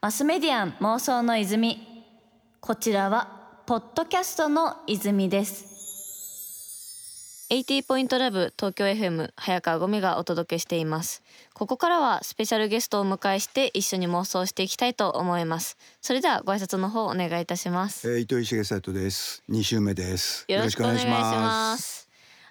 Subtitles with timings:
[0.00, 1.86] マスメディアン妄想の泉。
[2.60, 5.70] こちらはポッドキャストの泉です。
[7.50, 11.22] 80ポイントラブ東京 FM 早川ゴミがお届けしています。
[11.52, 15.76] ここからはスペシャルゲストをお迎えして一緒に妄想していきたいと思います。
[16.00, 19.42] それではご挨拶の方お願いいたします、えー、糸井重里です。
[19.48, 20.44] 二週目です。
[20.48, 21.99] よろしくお願いします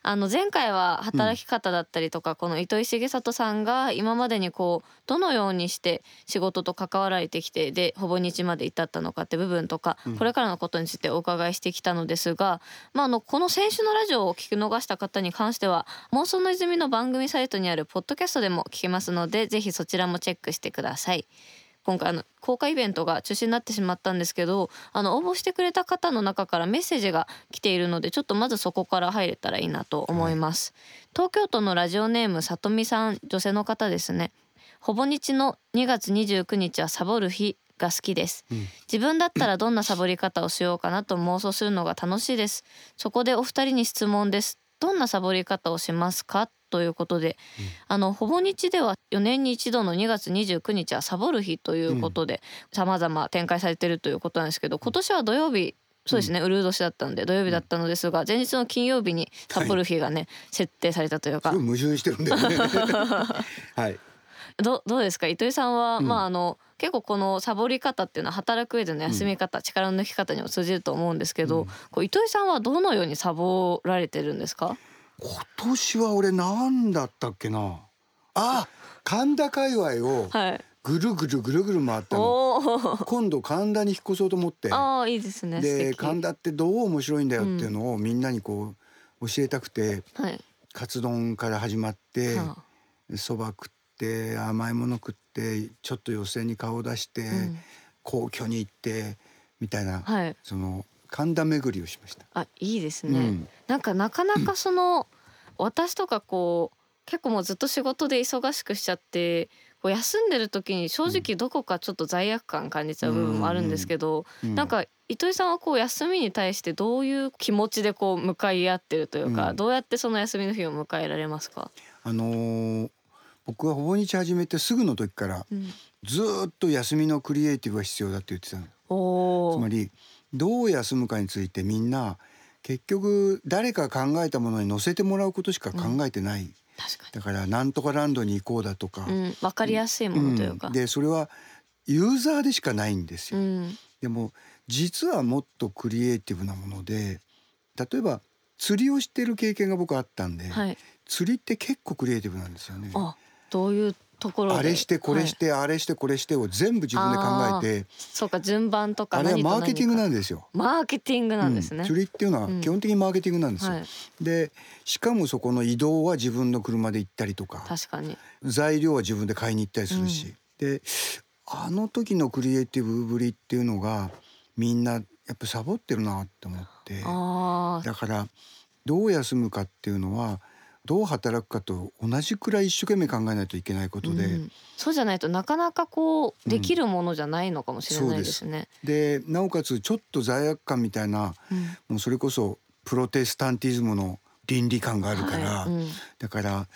[0.01, 12.61] あの前回は働き方だったりとか、この糸井重里さんが今までにこうどのようにして仕事と関わられてきてでほぼ日まで至ったのかって部分とか、これからのことについてお伺いしてきたのですが、
[12.93, 21.25] まあ、あのこの先週のラジオを聞き逃した方に関しては妄想の泉の番組サイトにあるポッドキャストでも聞けますのでぜひそちらもチェックしてください。
[21.89, 30.75] 今回あの公開イベントが中止になってしまったんですけどあの応募してくれた方の中からメッセージが来ているのでちょっとまずそこから入れたらいいなと思います、
[31.13, 34.31] 東京都のラジオネームさとみさん女性の方ですね。
[34.79, 38.45] ほぼ日の2月29日はサボる日が好きです、
[38.91, 42.63] 自分だったらどんなサボり方をしようかなと妄想するのが楽しいです。
[42.97, 46.49] そこでお二人に質問ですどんなサボり方をしますか？
[46.69, 47.35] ということで、
[47.87, 52.41] あのほぼ日では4年に一度の2月29日はサボる日ということで、
[52.71, 55.73] 様々展開されているということなんですけど今年は土曜日
[56.05, 61.51] そうですね、ウルー年だったんで土曜日だったのですが前日の金曜日にサボる日がね、設定されたというか。
[61.51, 62.55] 矛盾してるんだよね。
[63.75, 63.99] はい。
[64.57, 65.27] どどうですか？
[65.27, 74.75] 糸井さんは、まああの結構このサボり方っていうのは働く上での休み方、力の抜き方にも通じると思うんですけど、こう糸井さんはどのようにサボられてるんですか？
[75.19, 77.81] 今年は俺なんだったっけな？
[78.33, 78.67] あ、
[79.03, 80.65] 神田界隈をはい。
[80.81, 82.23] ぐるぐるぐるぐる回ったの。
[82.23, 84.71] おお今度神田に引っ越そうと思って。
[84.71, 85.57] ああいいですね。
[85.57, 85.97] 素で敵。
[85.97, 88.75] 神田ってどう面白いんだよっていうのをみんなにこ
[89.19, 90.39] う教えたくて、はい。
[90.71, 92.55] カツ丼から始まっては
[93.15, 97.57] そば、食って甘いもの食ってちょっと寄席に顔を出して、ん。
[98.09, 99.17] 皇居に行って
[99.59, 100.35] みたいな、はい。
[100.43, 102.25] その神田巡りをしました。
[102.33, 103.47] あいいですね、うん。
[103.67, 105.07] なんかなかなかその
[105.57, 109.49] 私とかこう結構もうずっと仕事で忙しくしちゃって
[109.81, 114.55] こう休んでる時に正直どこかちょっと罪悪感感じちゃう部分もあるんですけど、うん。
[114.55, 119.55] なんか糸井さんはこう休みに対してどういう気持ちでこう向かい合ってるというか、うん。
[119.55, 121.71] どうやってその休みの日を迎えられますか、
[122.03, 122.89] あのー
[123.49, 125.73] 僕はほぼ日始めてすぐの時からうん、
[126.03, 128.65] ずーっと休みのクリエイティブが必要だって言ってたの。
[129.57, 129.89] つまり
[130.31, 132.19] どう休むかについてみんな
[132.61, 140.73] 結局誰か考えたものに乗せてもらうことしか考えてない、確かだからなんとかランドに行こうだとか、に、うん、分かりやすいものというか、うん。
[140.73, 141.27] でそれは
[141.87, 143.39] ユーザーでしかないんですよ。
[143.39, 143.77] うん。
[143.99, 144.31] でも
[144.67, 147.19] 実はもっとクリエイティブなもので
[147.75, 148.21] 例えば
[148.59, 150.77] 釣りをしてる経験が僕あったんで、はい。
[151.07, 152.91] 釣りって結構クリエイティブなんですよね。
[153.49, 154.59] あどういうところで？
[154.59, 155.33] あれしてこれしはい。
[155.35, 157.23] て、あれしてこれしてを全部自分で考
[157.63, 157.85] えて。
[157.89, 160.47] そうか順番とかあれはマーケティングなんですよ。
[160.53, 161.79] マーケティングなんですね。
[161.79, 161.85] うん。
[161.85, 162.61] 釣りっていうのはうん。
[162.61, 163.71] 基本的にマーケティングなんですよ。
[163.71, 163.83] はい。
[164.21, 164.51] で
[164.85, 167.63] しかもそこの移動は自分の車で行ったりとか。
[167.67, 168.17] 確かに。
[168.43, 170.81] 材料は自分で買いに行ったりするし、で
[171.45, 174.11] あの時のクリエイティブぶりっていうのが
[174.57, 174.99] みんなや
[175.33, 177.01] っぱサボってるなって思って。
[177.89, 178.27] だから
[178.85, 180.41] どう休むかっていうのは
[180.85, 184.51] どう働くかと同じくらい一生懸命考えないといけないことで、うん。
[184.77, 188.67] そうじゃないとなかなかこうできるものじゃないのかもしれないですね。
[188.83, 191.77] でなおかつちょっと罪悪感みたいなうん。
[191.89, 195.69] もうそれこそプロテスタンティズムの倫理観があるから、はい。
[195.69, 195.89] うん。
[196.17, 196.67] だから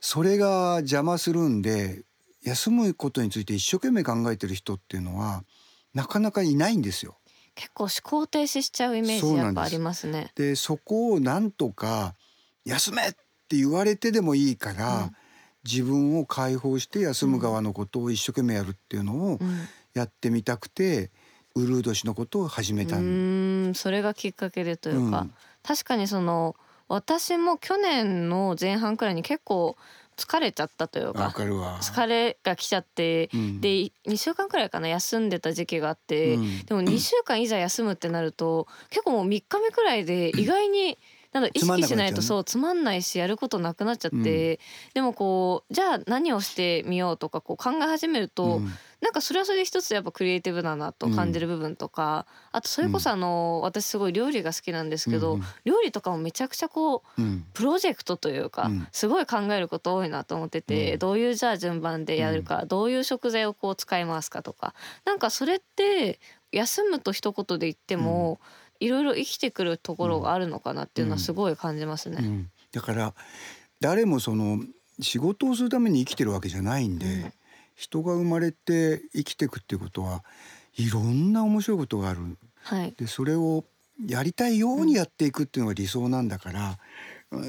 [0.00, 2.02] それが邪魔するんで
[2.42, 5.44] 休むことについて一生懸命考えてる人っていうのは
[5.94, 7.16] なかなかいないんですよ。
[7.54, 10.32] 結構思考停止しちゃうイメージやっぱありますね。
[10.34, 12.14] でそこをなんとか
[12.64, 13.14] 休めっ
[13.54, 15.16] て言われてでもいいから、うん。
[15.64, 19.68] 自分を解放して休む側のことを一生懸命やるっていうのをうん。
[19.94, 21.10] やってみたくて、
[21.54, 25.34] ウルー年のことを始めたうんそれがきっかけでというか、うん。
[25.62, 26.56] 確かにその
[26.88, 29.76] 私も去年の前半くらいに結構
[30.16, 31.42] 疲れちゃったというわか。
[31.80, 33.60] 疲れが来ちゃって、うん。
[33.60, 36.64] で2週間くらいかな休んでた時期があって、うん。
[36.66, 40.98] でも2週間いざ休むってなると結構もう3日目くらいで意外に。
[41.34, 44.60] なんだ意識しないとそうつまんないしやることなくなっちゃって、
[44.94, 48.70] でもこうじゃあ何をしてみようとかこう考え始めると、うん。
[49.00, 55.46] なんかそれはそれで一つやっぱクリエイティブだなと感じる部分とか、あとそれこそあの、私すごい料理が好きなんですけど、うんうん。
[55.66, 57.44] 料理とかもめちゃくちゃこううん。
[57.52, 58.88] プロジェクトというか、うん。
[58.92, 60.98] すごい考えること多いなと思ってて、うん。
[61.00, 66.18] どういうじゃあ順番でやるか、どういう食材をこう使いますかとかなんかそれって
[66.52, 68.40] 休むと一言で言っても、
[68.84, 72.18] いろいろ生きてくるところがあるのかなっていうのはすごい感じますね。
[72.20, 72.50] うん。
[72.72, 73.14] だから
[73.80, 74.60] 誰もその
[75.00, 77.32] 仕事をするために生きてるわけじゃないんで、うん。
[77.74, 80.22] 人が生まれて生きていくっていうことは
[80.76, 82.20] いろんな面白いことがある。
[82.62, 82.94] はい。
[82.96, 83.64] でそれを
[84.06, 86.78] やりたいようにやっていくっていうのが理想なんだから、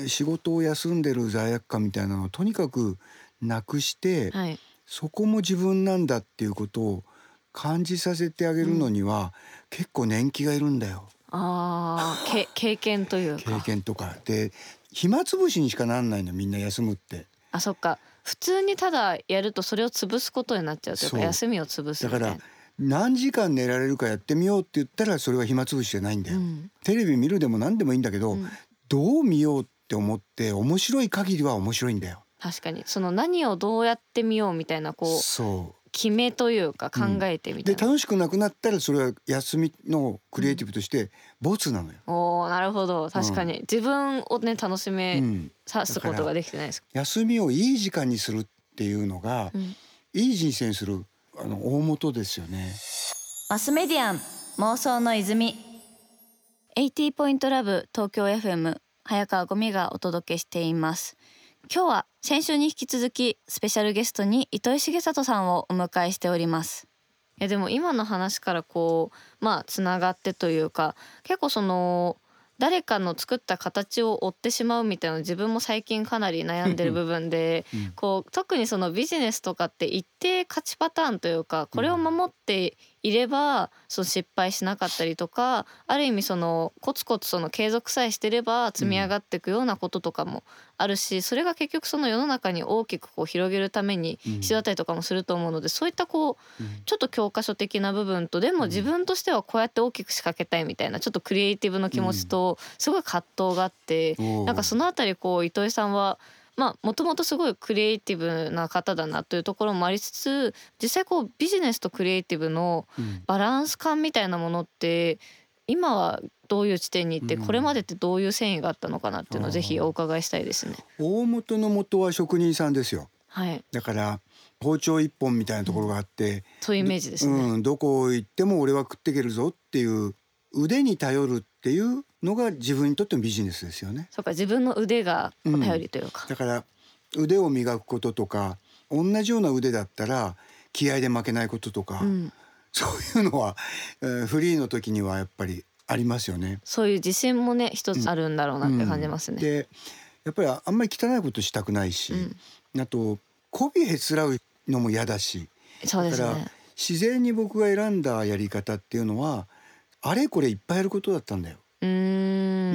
[0.07, 2.97] 仕事を休んでる罪悪感みたいなのをとにかく
[3.41, 4.59] なくして、はい。
[4.85, 7.03] そこも自分なんだっていうことを
[7.51, 9.33] 感じさせてあげるのには、
[9.71, 13.59] 結構年季がいるんだよああけ 経験というか。
[13.59, 14.15] 経験とか。
[14.25, 14.51] で
[14.91, 17.27] 暇つぶしにしかなんないのみんな休むって。
[17.51, 17.99] あそっか。
[18.23, 22.27] 普通にただやるとそれを潰すことになっちゃうというか休みを潰すみたいな。
[22.27, 22.45] だから
[22.79, 26.71] 何時間寝られるかやってみようって言ったらそれは暇つぶしじゃないんだよ、うん。
[26.83, 28.49] テレビ見るでも何でもいいんだけど、うん。
[28.89, 32.23] どう見ようって思って面白い限りは面白いんだよ。
[32.39, 32.83] 確かに。
[32.85, 41.09] その何をどうやってみようみたいなこうそ決めというか考えてみたいな、楽しくなくなったらそれは休みのクリエイティブとして
[41.39, 43.09] ボツなのよ、おーなるほど。
[43.09, 46.83] 確かに、自分をね楽しうめん、さすことができてないです。
[46.93, 48.45] 休みをいい時間にするっ
[48.75, 49.75] ていうのが、うん。
[50.13, 51.05] いい人生にする
[51.37, 52.73] あの大元ですよね。
[53.49, 54.21] マスメディアン
[54.57, 55.55] 妄想の泉。
[56.77, 61.15] 80ポイントラブ東京 FM 早川ゴミがお届けしています
[61.73, 66.87] 今日は先週に引き続きスペシャルゲストに糸井重里さんをお迎えしております。
[67.37, 72.17] いやでも今の話からこうまあつながってというか結構その
[72.59, 90.43] 誰かの作った形を追ってしまうみたいなの自分も最近かなり悩んでる部分で、うんこう特にそのビジネスとかって一定勝ちパターンというかこれを守っていればその失敗しなかったりとかある意味そのコツコツその継続さえしてれば積み上がっていくようなこととかも
[90.77, 96.69] あるしそれが結局その世の中に大きくこう広げるために必要だったりとかもすると思うのでそういったこううん。
[96.85, 106.19] ちょっと教科書的な部分とでも自分としてはこうやって大きく仕掛けたいみたいなちょっとクリエイティブの気持ちとすごい葛藤があっておうなんかそのあたりこう糸井さんは
[106.57, 113.23] まあもともとすごいクリエイティブな方だなというところもありつつ実際こうビジネスとクリエイティブのうん。
[113.27, 115.19] バランス感みたいなものって
[115.67, 117.45] 今はどういう地点に行ってうん。
[117.45, 120.75] これまでってどういう繊維があったのかなっていうのをぜひお伺いしたいですね。
[120.99, 123.09] 大元の元は職人さんですよ。
[123.27, 124.21] はい、だから
[124.61, 127.33] 包丁一本みたいなところがあって、そういうイメージですね。
[127.33, 130.15] うん、どこ行っても俺は食っていけるぞっていう
[130.53, 136.25] 腕に頼るっていうのが自分にとってのビジネスですよねそうか自分の腕が頼りというか。
[136.27, 136.63] だから
[137.15, 138.57] 腕を磨くこととか
[138.91, 140.35] 同じような腕だったら
[140.73, 142.33] 気合で負けないこととか、うん、
[142.73, 142.85] そ
[143.17, 143.55] ういうのは、
[144.01, 146.59] えーフリーの時にはやっぱりありますよね。
[146.63, 149.35] そういう自信もね一つあるんだろうなって感じますね。
[149.35, 149.67] うんで
[150.25, 152.35] やっぱりあんまり汚いことしたくないし、うん
[152.81, 153.19] あと
[153.51, 154.37] 媚びへつらう
[154.67, 155.47] のも嫌だし
[155.85, 156.47] そうですだからね。
[156.75, 159.47] 自然に僕が選んだやり方っていうのは
[160.01, 161.57] あれこれいっぱいやることだったんだよ。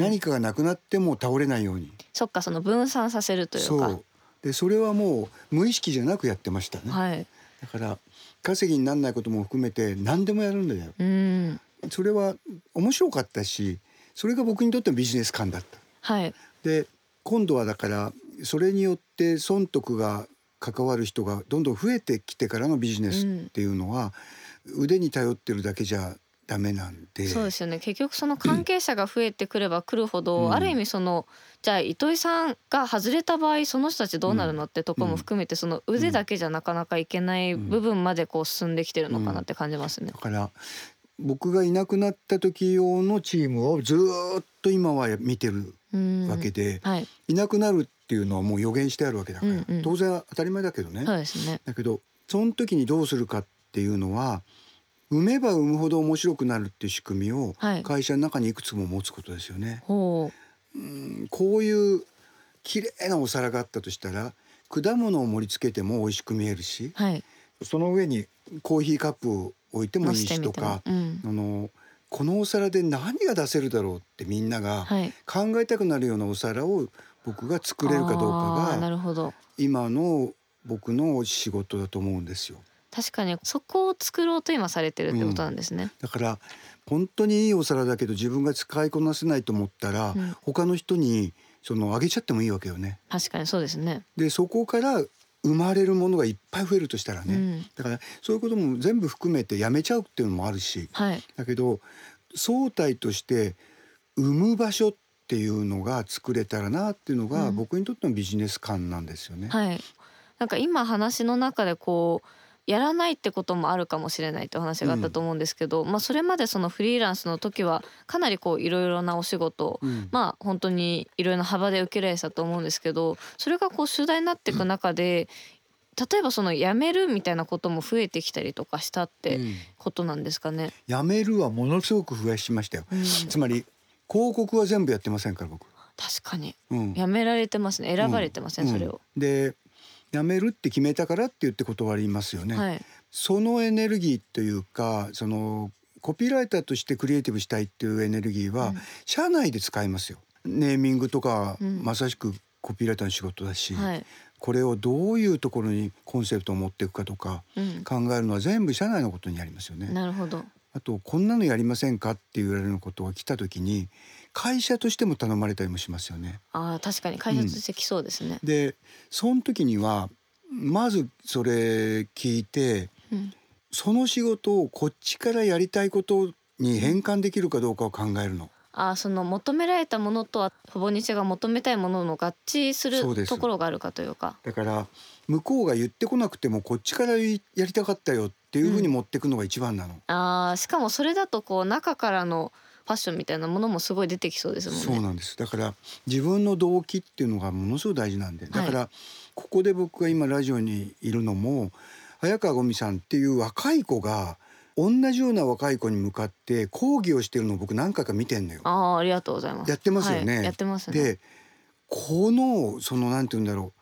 [0.01, 1.93] 何かがなくなっても倒れないように。
[2.13, 3.69] そっかその分散させるというか。
[3.69, 4.05] そう
[4.43, 6.91] でそれはもう無意識じゃなくやってましたね。
[6.91, 7.27] はい。
[7.61, 7.99] だから
[8.43, 10.93] 稼ぎにならないことも含めて何でもやるんだよ。
[10.99, 11.61] うん。
[11.91, 12.35] それは
[12.75, 13.79] 面白かったし
[14.15, 15.79] それが僕にとってのビジネス感だった。
[16.01, 16.35] はい。
[16.63, 16.87] で
[17.23, 18.13] 今度はだから
[18.45, 20.27] それによって損得が
[20.59, 24.13] 関わる人がどんどん増えてきてからのビジネスっていうのは、
[24.77, 26.15] 腕に頼ってるだけじゃ
[26.51, 31.29] ダメなんでそうですよね結局その関係者が増えてくればくるほど、うんある意味その
[31.63, 40.19] じゃあ糸井さんが外れた場合その人たちどうなるのってとこも含めてその腕だけじゃなかなかいけない部分までこう進んできてるのかなって感じますねだ。
[40.19, 40.51] から
[41.21, 47.07] 僕がいなくなった時用のチームをずーっと今は見てるうんわけで、はい。
[47.29, 51.05] いなくなるっていうのはもう予言してあるわけだから、うんうん当然当たり前だけどね。
[51.05, 51.61] そうですね。
[51.65, 54.43] だけどその時にどうするかっていうのは
[55.11, 59.83] 産めば産むほど面白くなるっていう仕組みをはい会社の中にいくつも持つことですよね。
[59.87, 60.31] ほ
[60.75, 62.03] うんこういう
[62.63, 64.33] 綺麗なお皿があったとしたら
[64.69, 66.93] 果物を盛り付けても美味しく見えるしう。
[66.95, 67.25] はい。
[67.63, 68.27] その上に
[68.63, 71.21] コーヒーカップを置いてもいい乗せてみもしてとか、うん。
[71.25, 71.71] あの
[72.09, 75.13] このお皿で何が出せるだろうってみんながはい。
[75.27, 76.87] 考えたくなるようなお皿を
[77.25, 79.35] 僕が作れるかどうあーなかがるほど。
[79.59, 80.33] 今の
[80.65, 82.59] 僕の仕事だと思うんですよ。
[82.91, 85.91] 確かにそこを作ろうと今されてるってことなんですね。
[86.01, 86.39] だから
[86.89, 91.33] 本当にいいお皿だけど自分が使いこなせないと思ったら、うん他の人に
[91.63, 92.99] そのあげちゃってもいいわけよね。
[93.09, 94.05] 確かにそうですね。
[94.17, 95.01] でそこから
[95.43, 97.67] 生まれるものがいっぱい増えるとしたらね、うん。
[97.75, 101.23] だからそういうことも全部含めてやめちゃうっていうのもあるしはい。
[101.37, 101.81] だけど
[102.35, 103.57] 総体として
[104.17, 104.95] 生む場所っ
[105.29, 109.49] ていうのが作れたらなっていうのが、うん僕にとってのビジネス感なんですよね。
[109.49, 109.81] はい。
[110.39, 112.29] なんか今話の中でこう
[112.71, 125.29] やらないってこともあるかもしれないってお話があったと思うんですけど、まあそれまでそのフリーランスの時はかなりこういろいろなお仕事をうんまあ本当にいろいろな幅で受けられてたと思うんですけどそれがこう主題になっていく中で
[126.11, 130.73] 例えばその辞めるみたいなことも増えてきたりとかしたってうんことなんですかね？
[130.87, 132.85] 辞めるはものすごく増やしましたよ。
[132.93, 133.67] うんつまり
[134.09, 135.67] 広告は全部やってませんから僕。
[135.97, 139.01] 確かにうん辞められてますね選ばれてません、うんそれを。
[139.17, 139.55] で
[140.13, 142.57] 辞めるって決めたからって言って断りますよね。
[142.57, 150.19] はいそのエネルギーというかそのコピーライターとしてクリエイティブしたいっていうエネルギーは、うん社内で使いますよ。
[150.45, 154.07] ネーミングとか、うんまさしくコピーライターの仕事だし、はい
[154.39, 159.89] これをどういうところにコンセプトを持っていくかとかうん、考えるのは全部社内のことにありますよね。
[159.89, 160.45] なるほど。
[160.73, 163.89] あとこんなのやりませんかって言われることが来た時に
[164.33, 166.41] 会社としても頼まれたりもしますよね。
[166.53, 168.39] ああ確かに開発してきそうですね。
[168.43, 168.77] で
[169.11, 170.09] その時には
[170.51, 173.33] まずそれ聞いてうん
[173.73, 178.51] その仕事をこっちからやりたいことに変換できるかどうかを考えるの。
[178.73, 184.39] あーその求められたものとはほぼ日が求めたいものの合致するところがあるかというか。
[184.43, 184.87] だから
[185.27, 187.41] 向こうが言ってこなくてもこっちからやり
[187.73, 190.01] たかったよっていうふうに持っていくのが一番なの。
[190.09, 194.85] あーしかもそれだとこう中からのファッションみたいなものもすごい出てきそうですもんね。
[194.85, 195.75] そうなんですだから
[196.07, 198.89] 自分の動機っていうのがものすごい大事なんでだから
[199.35, 201.73] ここで僕が今ラジオにいるのも
[202.21, 204.39] 早川五味さんっていう若い子が
[204.77, 208.61] 同じような若い子に向かって講義をしてるのを僕何回か見てんのよ。
[208.65, 209.71] ああありがとうございます。
[209.71, 211.03] やってますよねはいやってますね。
[211.03, 211.21] で
[211.89, 213.73] このそのなんて言うんだろ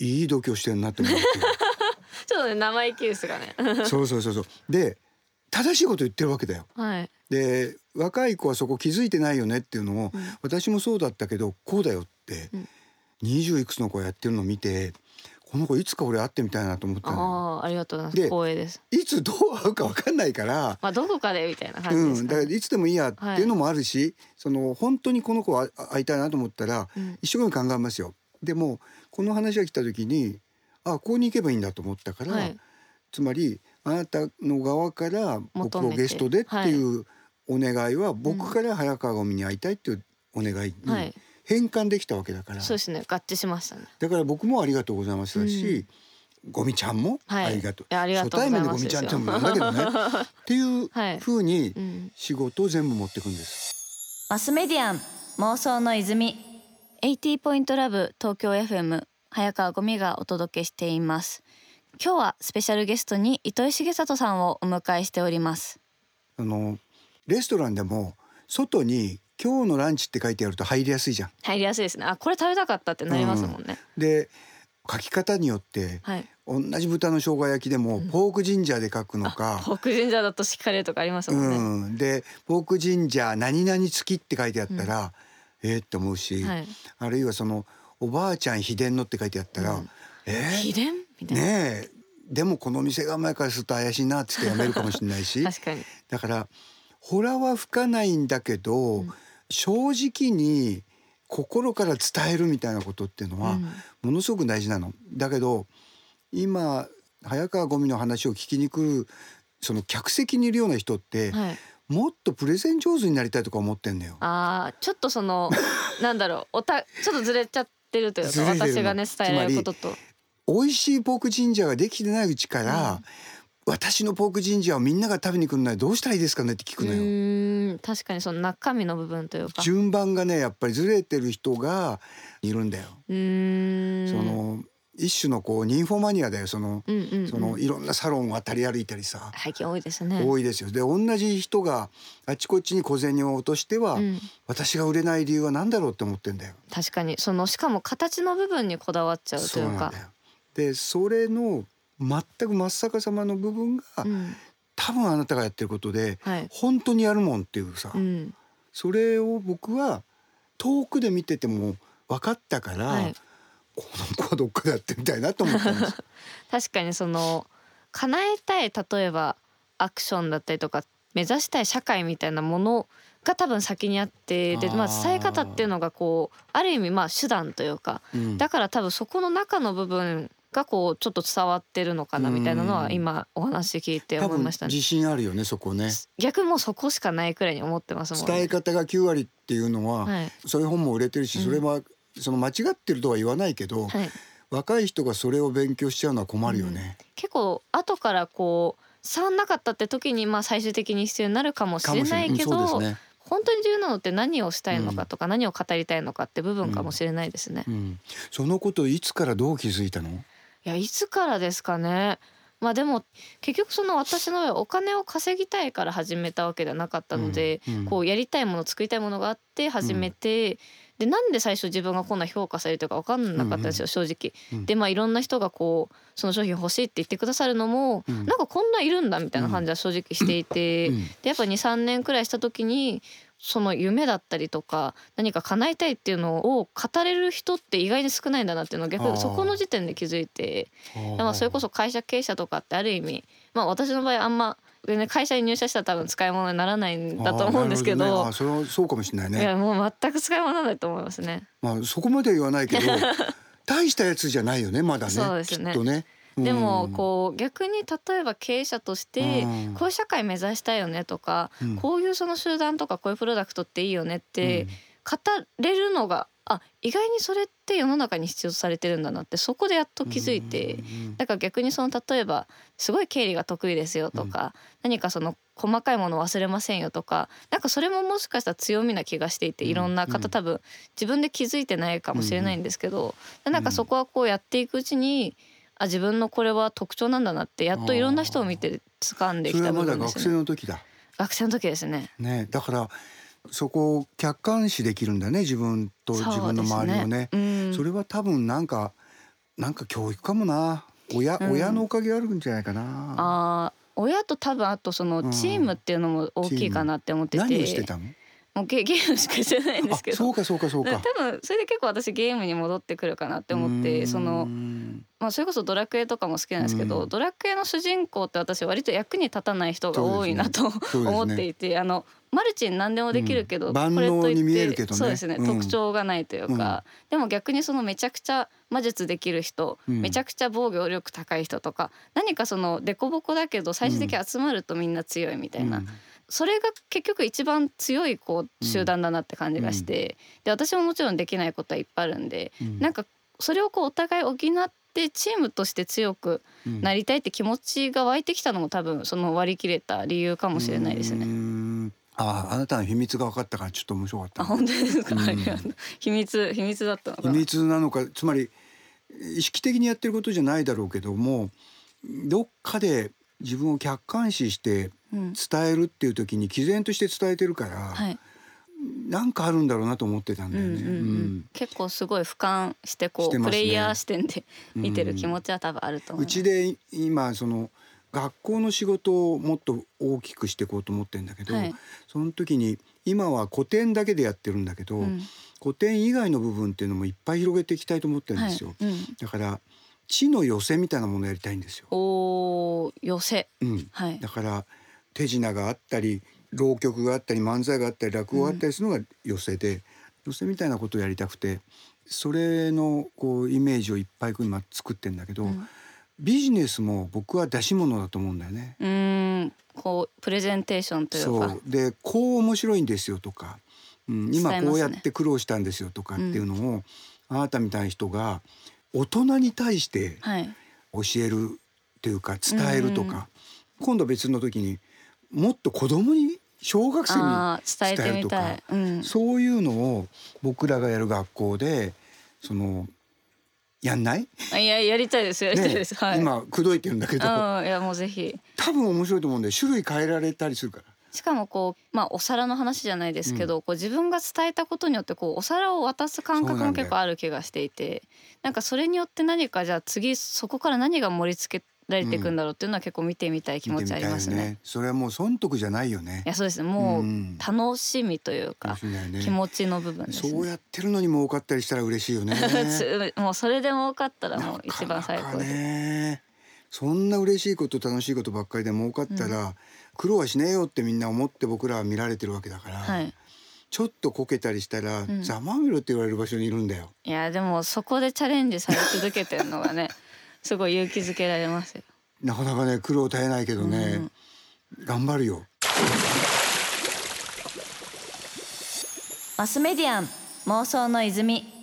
[0.00, 1.20] ういい度胸してるなって思うわ
[2.26, 3.54] ちょっとね生意気ですがね。
[3.84, 4.96] そうそうそうそうで
[5.50, 6.66] 正しいこと言ってるわけだよ。
[6.74, 7.10] はい。
[7.30, 12.68] で若い子はそこ気づいてないよねっていうのを、うん私もそうだったけどこうだよって、うん
[13.22, 14.92] 20いくつの子がやってるのを見て
[15.50, 18.14] この子いつか俺会ってみたいなと思ったああありがとうございま。
[18.14, 18.82] です光栄です。
[18.92, 28.14] いつどう会うか分かんないから、まあどこかでみたいな感じうん、ですか、ねだからいつでもいいやっていうのもあるし、その本当にこの子は会いたいなと思ったらうん一生懸命考えますよ。
[28.42, 28.78] でも
[29.10, 30.38] この話が来た時に
[30.84, 32.56] あここに行けばいいんだと思ったから、はい
[33.10, 37.04] つまりあなたの側から僕をゲストでっていう
[37.48, 40.04] お願いは僕から早川ゴミに会いたいっていう
[40.34, 41.14] お願いにはい。
[41.44, 43.02] 変換できたわけだから、そうですね。
[43.08, 43.86] 合致しましたね。
[43.98, 45.86] だから僕もありがとうございますだし、
[46.50, 47.44] ゴミちゃんもはい。
[47.46, 49.80] ありがとう、いやありがとうござい初対面でゴミちゃんってもなんだけどね。
[50.42, 52.12] っていうはいふうにうん。
[52.14, 54.26] 仕事を全部持っていくんです。
[54.28, 55.00] マスメディアン
[55.38, 56.36] 妄想の泉。
[57.02, 61.42] 80ポイントラブ東京 FM 早川ゴミがお届けしています。
[62.00, 65.80] 今日はスペシャルゲストに糸井重里さんをお迎えしております。
[66.38, 66.78] あの
[67.26, 68.14] レストランでも
[68.46, 71.30] 外に「今日のランチ」って書いてあると入りやすいじゃん。
[71.42, 72.04] 入りやすいですね。
[72.04, 73.78] あこれ食べたかったってなりますもんね。
[73.96, 74.28] で
[74.88, 76.28] 書き方によってはい。
[76.46, 81.56] 同じ豚の生姜焼きでもポークジンジャーで書くのか、ポークジンジャーだとしっかりとかありますもんね。
[81.56, 85.12] うん、でポークジンジャー何々付きって書いてあったら、
[85.62, 86.68] えーって思うし、はい。
[86.98, 87.66] あるいはその
[88.00, 89.90] おばあちゃん秘伝のって書いてあったら、うん
[90.24, 90.56] えー？
[90.58, 91.07] 秘伝？
[91.20, 91.42] みたいな。
[91.42, 91.98] ねえ
[92.30, 95.82] でもこの店構えからすると怪しいなっつってやめるかもしれないし確かに。
[96.08, 96.48] だから
[97.00, 99.12] ホラは吹かないんだけど、ん
[99.50, 100.82] 正直に
[101.26, 103.72] 心から伝えるみたいなことっていうのは、うん
[104.02, 104.92] ものすごく大事なの。
[105.12, 105.66] だけど
[106.30, 106.86] 今
[107.24, 109.08] 早川ゴミの話を聞きに来る
[109.60, 111.58] その客席にいるような人って、はい。
[111.88, 114.18] もっとプレゼン上手になりたいとか思ってんだよ。
[114.20, 115.50] ああちょっとその
[116.02, 119.96] なんだろうおたちょっとずれちゃってるというか 私がね伝えることと。
[120.48, 123.04] 美味しいポークジンジャーができてないうちから、うん
[123.68, 127.78] 私のポークジンジャーをみんなが食べに来るのはどうしたらいいですかねって聞うくのよ。
[127.82, 129.60] 確かにその中身の部分というか。
[129.60, 132.00] 順番がねやっぱりずれてる人が
[132.40, 132.84] いるんだよ。
[133.08, 134.08] うーん。
[134.08, 134.62] その
[134.96, 137.28] 一種のこうニンフォマニアだよその、うん。
[137.28, 140.24] そのいろんなサロンを渡り歩いたりさ、最近多いですね。
[140.24, 140.70] 多いですよ。
[140.70, 141.90] で同じ人が
[142.24, 146.54] あちこちに小銭を落としては、うん、私が売れない理由は何だろうって思ってんだよ。
[146.72, 149.92] 確かにそのしかも形の部分にこだわっちゃうとそいううか。
[150.58, 151.64] でそれの
[152.00, 154.34] 全く真っ逆さまの部分が、うん、
[154.74, 156.48] 多分あなたがやってることではい。
[156.50, 158.34] 本当にやるもんっていうさ、うん、
[158.72, 160.02] それを僕は
[160.58, 161.76] 遠くで見てても
[162.08, 163.14] 分かったから、はい。
[163.76, 163.84] こ
[164.18, 166.02] の子はどっかでやってみたいなと思ったんです。
[166.50, 167.46] 確かにその
[167.92, 169.36] 叶えたい例えば
[169.78, 170.82] アクションだったりとか
[171.14, 172.88] 目指したい社会みたいなもの
[173.22, 184.72] が多分先にあってで、まあ、伝え方っていうのがこうある意味まあ手段というかうんだから多分そこの中の部分がこうちょっと伝わってるのかなみたいなのうんは今お話聞いて思いましたね。
[184.72, 185.90] 自信あるよねそこね。
[186.18, 188.48] 逆もうそこしかないくらいに思ってますもん伝えね。
[188.48, 191.80] 方が9割っていうのは、はいそういう本も売れてるし、うんそれは
[192.18, 194.10] その間違ってるとは言わないけど、はい、
[194.50, 196.96] 若い人がそれを勉強しちゃうのは困るよね。
[197.14, 198.82] 結構後からこう
[199.14, 202.80] 伝わんなかったって時にまあ最終的に必要になるかもしれないけど。
[203.28, 207.64] 本当に重要なのって何をしたいのかとか、何を語りたいのかって部分かもしれないですね。
[207.68, 208.00] うん、
[208.30, 210.24] そのこといつからどう気づいたの？
[210.68, 212.18] いいやいつからですかね。
[212.60, 213.04] まあでも
[213.40, 217.84] 結局その私の場合お金を稼ぎたいから始めたわけではなかったので、うんうん。
[217.84, 220.58] こうやりたいもの作りたいものがあって始めて、
[220.98, 224.34] でなんで最初自分がこんな評価されるとか分かんなかったんですよ、正直。
[224.52, 224.66] うん。
[224.66, 228.26] でまあいろんな人がこうその商品欲しいって言ってくださるのも、うん。
[228.26, 231.06] なんかこんないるんだみたいな感じは正直していて、うん。
[231.22, 233.02] でやっぱ23年くらいした時に
[233.38, 240.68] その夢だったりとか何か叶えたいっていうのを語れる人って意外に少ないんだなっていうのを逆にそこの時点で気づいて
[241.16, 251.46] まあそれこそ会社経営者とかってある意味まあ私の場合あんま全然会社に入社したら多分使い物にならないんだと思うんですけどあねそれはそうかもしれないいねやもう全く使い物ないと思いますね。
[251.62, 252.86] まあそこまでは言わないけど
[253.66, 255.72] 大したやつじゃないよねまだねそうですね。
[255.72, 256.06] きっとね
[256.44, 259.74] でもうんこう逆に例えば経営者としてうん。
[259.74, 261.76] こういう社会目指したいよねとかうん。
[261.76, 264.66] こういうその集団とかこういうプロダクトっていいよねって
[265.04, 265.16] 語
[265.58, 272.46] れるのがあ意外にそれって世の中に必要とされてるんだなってそこでやっと気づいてうんだから逆にその例えば
[272.78, 279.70] すごい経理が得意ですよとか何かその細かいもの忘れませんよとかなんかそれももしかしたら強みな気がしていてうん。
[279.70, 280.08] いろんなうん。
[280.10, 280.60] 方多分
[280.96, 283.14] 自分で気づいてないかもしれないんですけど
[283.44, 285.36] なんかそこはこうやっていくうちに
[285.78, 290.34] あ自分のこれは特徴なんだなってやっといろんな人を見て掴んできたそれはまだ学生部分ですね。
[290.34, 290.82] の時だ。
[291.18, 292.10] 学生の時ですね。
[292.18, 292.88] ねだから
[293.50, 297.28] そこを客観視できるんだね自分と自分の周りをね。
[297.28, 297.36] ねう
[297.70, 297.74] ん。
[297.74, 298.92] それは多分なんか
[299.56, 300.84] なんか教育かもな。
[301.14, 301.52] 親、うん。
[301.52, 303.14] 親のおかげあるんじゃないかな。
[303.16, 308.04] あー親と多分あとそのチームっていうのも大きいかなって思ってて、何をしてたの？
[308.54, 310.14] もうゲ ゲームしかしてないんですけど。
[310.14, 311.00] あそうかそうかそうか。
[311.00, 314.46] 多分それで結構私ゲームに戻ってくるかなって思ってその、
[315.20, 317.08] まあ、それこそドラクエとかも好きなんですけど、うん。
[317.08, 320.70] ドラクエの主人公って私割と役に立たない人が多いなと、ね。
[320.94, 323.74] 思っていてあのマルチに何でもできるけど、うん。
[323.74, 330.00] これといってねそうですね、うん特徴がないというか、でも逆にそのめちゃくちゃ魔術できる人、うん。
[330.00, 335.88] めちゃくちゃ防御力高い人とか何かその凸凹だけど最終的に集まるとみんな強いみたいな、うん。
[336.28, 342.78] それが結局一番強いこう集団だなって感じがして、で私ももちろんできないことはいっぱいあるんで、うん。
[342.78, 343.04] なんか
[343.40, 344.36] それをこうお互い補っ
[344.98, 346.80] てチームとして強くうん。
[346.80, 351.24] なりたいって気持ちが湧いてきたのも多分その割り切れた理由かもしれないですね。
[351.26, 351.92] ん。
[352.16, 354.42] ああなたの秘密が分かったからちょっと面白かった。
[354.42, 355.36] あ本当ですか、うん。
[356.00, 357.32] 秘密秘密だった秘な？
[357.32, 358.50] 密なのかつまり
[359.36, 361.50] 意識的にやってることじゃないだろうけども
[362.26, 365.32] どっかで自分を客観視してうん。
[365.32, 368.18] 伝えるっていう時に毅然として伝えてるから、はい、
[369.08, 371.42] なんかあるんだろうなと思ってたんだよね。
[371.52, 376.34] 結構すごい俯瞰してこうプレイヤー視点で見てる気持ちは多分あると思いうます。
[376.34, 377.70] ちで今その
[378.12, 381.74] 学校の仕事をもっと大きくしていこうと思ってるんだけど、はい。
[382.06, 385.22] その時に今は古典だけでやってるんだけど、うん。
[385.60, 388.74] 古典以外の部分っていうのもいっぱい広げていきたいと思ってるんですよ。
[388.80, 388.90] はい。
[388.90, 389.60] うん、だから
[390.06, 391.88] 知の寄せみたいなものをやりたいんですよ。
[391.90, 393.48] おー寄せ。
[393.60, 394.18] うん、はい。
[394.20, 394.64] だから
[395.12, 399.82] 手品があったり浪曲があったり漫才があったり落語があったりするのが寄せで、
[400.26, 401.60] 寄せみたいなことをやりたくて
[402.06, 405.68] それのこうイメージをいっぱい今作ってんだけど、うん。
[406.18, 408.76] ビジネスも僕は出し物だと思うんだよね。
[408.80, 411.48] うーんこうプレゼンテーションというか。
[411.50, 411.62] そう。
[411.66, 413.58] でこう面白いんですよとか、
[414.08, 416.82] うん、今こうやって苦労したんですよとかっていうのを、
[417.28, 418.40] あなたみたいな人が
[418.92, 420.54] 大人に対してはい。
[420.92, 421.50] 教える
[421.98, 423.28] っていうか伝えるとか、
[423.80, 424.78] 今度別の時に
[425.30, 430.06] もっと子供に小学生に伝えるとかみたい、うん、そういうのを
[430.42, 431.92] 僕らがやる学校で
[432.40, 432.86] その
[433.80, 436.18] やんない、あいややりたいですやりたいねです、はい。
[436.18, 437.24] 今口説いてるんだけど。
[437.28, 438.34] あーいやもうぜひ。
[438.56, 440.84] 多分面白いと思うんで種類変えられたりするから。
[441.12, 448.02] しかもこうまあお皿の話じゃないですけど、こう自分が伝えたことによってこうお皿を渡す感覚も結構ある気がしていて
[448.42, 454.34] なんかそれによって何かじゃあ次そこから何が盛り付けられていくんだろうっていうのは結構見てみたい気持ちありますね。
[454.34, 456.28] 見てみたいよそれはもう損得じゃないよねい。
[456.28, 460.30] やそうですねもううん楽しみというか、ね気持ちの部分ですね。
[460.30, 462.36] そうやってるのに儲かったりしたら嬉しいよね。
[462.36, 466.22] つ もうそれで儲かったらもう一番最高で。
[466.70, 469.54] そんな嬉しいこと楽しいことばっかりで儲かったら、
[469.96, 473.14] 苦労はしねえよってみんな思って僕らは見られてるわけだから、はい。
[473.70, 476.92] ちょっとこけたりしたら、んざまあみろって言われる場所にいるんだよ。
[477.04, 479.88] いやでもそこでチャレンジされ続けてるのがね
[480.42, 481.82] すごい勇気づけられますよ。
[482.22, 484.00] なかなかね苦労絶えないけどね、
[484.84, 485.44] 頑張るよ。
[489.36, 490.08] マスメディアン
[490.46, 491.57] 妄想の泉